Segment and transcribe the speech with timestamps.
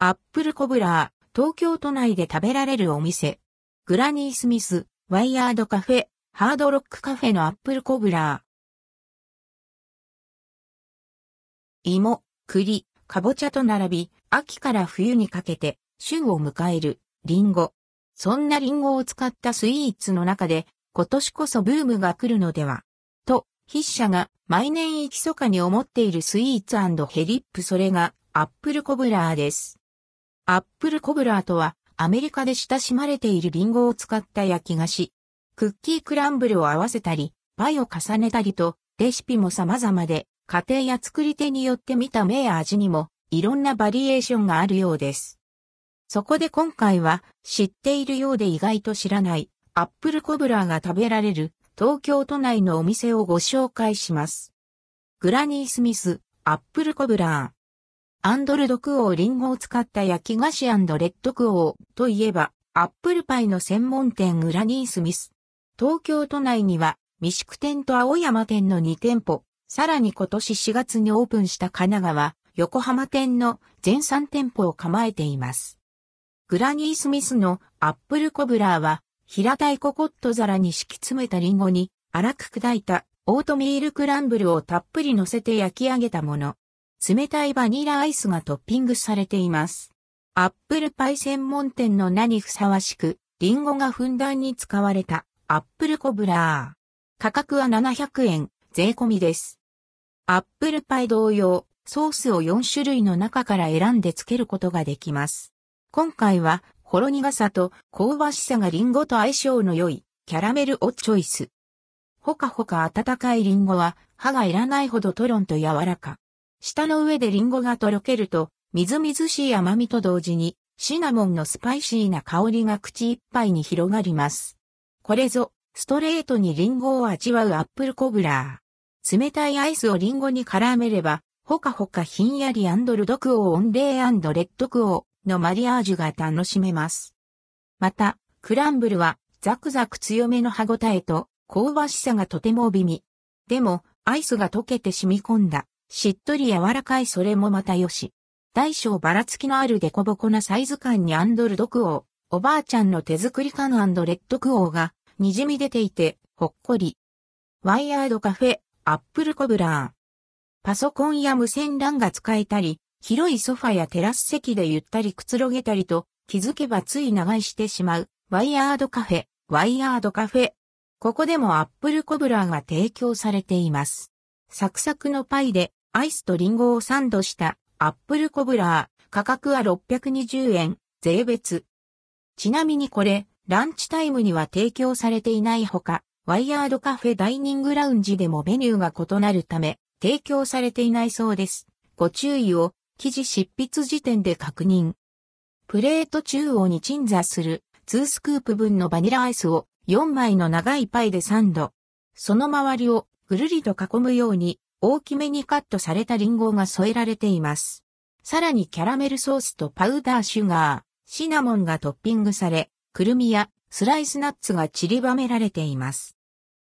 [0.00, 3.40] アップルコブラー、東京都内で食べられるお店。
[3.84, 11.90] グラニースミス、ワイヤードカフェ、ハードロックカフェのアップルコブラー。
[11.90, 17.72] 芋、栗、かぼちゃと並び、秋から冬にかけて、旬を迎える、リンゴ。
[18.14, 22.84] そんなリンゴを使ったスイーツの中で、今年こそブームが来るのでは。
[23.26, 26.76] と、筆者が毎年行きそかに思っているスイーツ
[27.06, 29.77] ヘリップそれが、アップルコブラーです。
[30.50, 35.12] アップルコブラーとは、アメリカで親しまれているリンゴを使った焼き菓子。
[35.56, 45.38] クッキークランブルを合わせたり、パイを重ねたりと、レシピも様々で、家庭や作り手によって見た目や味にも、いろんなバリエーションがあるようです。
[46.08, 54.54] そこで今回は、知っているようで意外と知らない、アップルコブラーが食べられる、東京都内のお店をご紹介します。
[55.20, 57.57] グラニースミス、アップルコブラー。
[58.20, 65.32] アンドルドクオーリンゴを使った焼き菓子レッドクオーといえば、アップルパイの専門店グラニースミス。
[65.78, 75.78] 東京都内には、三宿店と青山店の2店舗、さらに今年4月にオープンした神奈川、横浜店の全3店舗を構えています。
[76.48, 86.56] グラニースミスのアップルコブラーは、平たいココット皿に敷き詰めたリンゴに、粗く砕いたオートミールクランブルをたっぷり乗せて焼き上げたもの。
[87.06, 89.92] 冷たいバニラアイスがトッピングされています。
[90.34, 97.22] アップルパイ専門店の名にふさわしく、リンゴがふんだんに使われたアップルコブラー。
[97.22, 99.60] 価格は700円、税込みです。
[100.26, 105.54] アップルパイ同様、ソースを4種類の中から選んで付けることができます。
[105.92, 111.48] 今回は、ほろ苦さと香ばしさがリンゴと相性の良い、キャラメルをチョイス。
[112.20, 116.18] ほかほか温かいリンゴは、歯がいらないほどトロンと柔らか。
[116.60, 124.58] 舌の上でリンゴがとろけると、みずみずしい甘みと同時に、シナモンのスパイシーな香りが口いっぱいに広がります。
[125.02, 129.18] これぞ、ストレートにリンゴを味わうアップルコブラー。
[129.18, 137.14] 冷たいアイスをリンゴに絡めれば、ほかほかひんやりルドクオーオンレイレッドクオーのマリアージュが楽しめます。
[137.78, 143.04] また、クランブルはザクザク強めの歯ごたえと香ばしさがとても美味。
[143.46, 148.12] でも、アイスが溶けて染み込んだしっとり柔らかいそれもまたよし。
[148.54, 156.96] 大小ばらつきのあるデコボコなサイズ感にアンドルドクオー、おばあちゃんの手作り感レッドクオーが滲み出ていて、ほっこり。
[157.62, 159.98] ワイヤードカフェ、アップルコブラー。
[160.62, 170.52] パソコンや無線 LAN が使えたり、広いソファやテラス席でゆったりくつろげたりと、気づけばつい長居してしまう、ワイヤードカフェ、ワイヤードカフェ。
[170.98, 174.10] ここでもアップルコブラーが提供されています。
[174.50, 181.64] サクサクのパイでアイスとリンゴをサンドしたアップルコブラー、価格は620円、税別。
[182.36, 191.66] ちなみにこれ、ランチタイムには提供されていないほか、ワイヤードカフェダイニングラウンジでもメニューが異なるため、提供されていないそうです。
[191.96, 194.92] ご注意を、記事執筆時点で確認。
[195.68, 201.72] プレート中央に鎮座する2スクープ分のバニラアイスを4枚の長いパイでサンド。
[202.14, 207.82] その周りをぐるりと囲むように大きめにカットされたリンゴが添えられています。
[208.22, 216.16] さらにキャラメルソースとパウダーシュガー、シナモンがトッピングされ、くるみやスライスナッツが散りばめられています。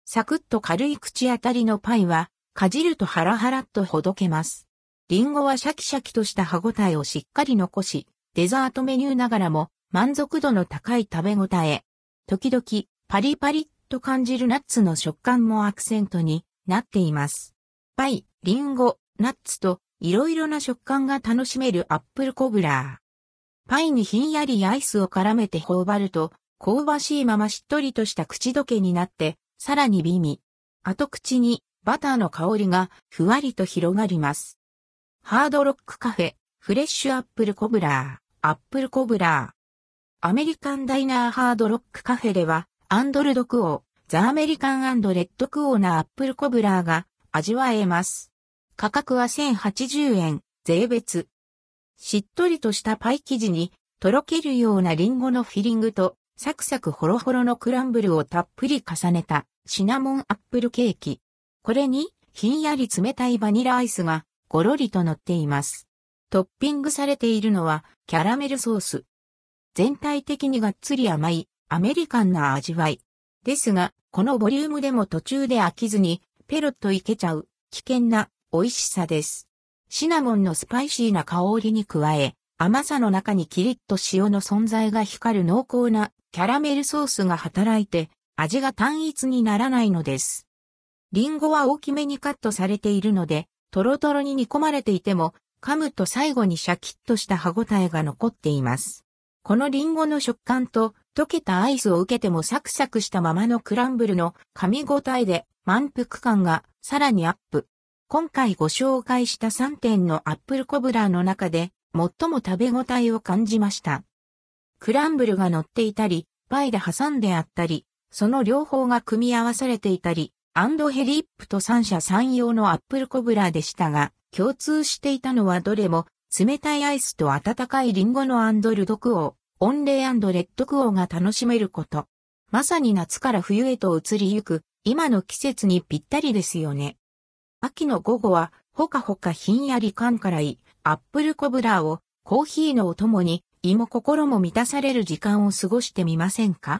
[0.04, 4.68] サクッと軽い口当たりのパイは、かじるとハラハラっとほどけます。
[5.08, 11.82] リンゴはシャキシャキとした歯ごたえをしっかり残し、デザートメニューながらも満足度の高い食べ応え。
[12.28, 17.55] 時々パリパリッと感じるナッツの食感もアクセントになっています。
[17.96, 23.70] パイ、リンゴ、ナッツといろいろな食感が楽しめるアップルコブラー。
[23.70, 30.40] パイにひんやりアイスを絡めて頬張ると、香ばしいまま、しっとりとした口どけになって、さらに美味。
[30.82, 34.58] 後口にバターの香りがふわりと広がります。
[35.22, 40.28] ハードロックカフェ、フレッシュアップルコブラー、アップルコブラー。
[40.28, 47.06] アメリカンダイナーハードロックカフェでは、アンドルドクオー、ザ・アメリカンレッドクオーなアップルコブラーが
[47.36, 48.32] 味わえます。
[48.76, 51.28] 価格は1080円、税別。
[51.98, 61.20] しっとりとしたパイ生地に、とろけるようなリンゴのフィリングと、サクサクホロホロのクランブルをたっぷり重ねた、シナモンアップルケーキ。
[61.62, 65.86] これに、ひんやり冷たいバニラアイスが、ごろりと乗っています。
[66.30, 69.04] トッピングされているのは、キャラメルソース。
[69.74, 73.02] 全体的にがっつり甘い、アメリカンな味わい。
[73.44, 79.48] ですが、このボリュームでも途中で飽きずに、ペロッといけちゃう危険な美味しさです。
[79.88, 90.46] シナモンのスパイシーな香りに加え、甘さの中にキリッと塩の存在が光る濃厚なキャラメルソースが働いて味が単一にならないのです。
[91.10, 99.04] リンゴは大きめにカットされているので、トロトロに煮込まれていても、噛むと最後にシャキッとした歯ごたえが残っています。
[99.42, 107.66] このリンゴの食感と溶けたアイスを受けてもサクサクしたままのクランブルの噛み応えで満腹感がさらにアップ。
[108.06, 114.04] 今回ご紹介した3点のアップルコブラーの中で最も食べ応えを感じました。
[114.78, 126.06] クランブルが乗っていたり、パイで挟んであったり、その両方が組み合わされていたり、アンドヘリップと三者三様のアップルコブラーでしたが、共通していたのはどれも、
[126.38, 132.06] 冷たいアイスと温かいリンゴのアンドルドクオー、オンレイレッドクオーが楽しめること。
[132.52, 136.96] まさに夏から冬へと移りゆく、今の季節にぴったりですよね。
[137.60, 146.74] 秋の午後は、ほかほかひんやり感からい、アップルコブラーをコーヒーのお供に、胃も心も満たされる時間を過ごしてみませんか？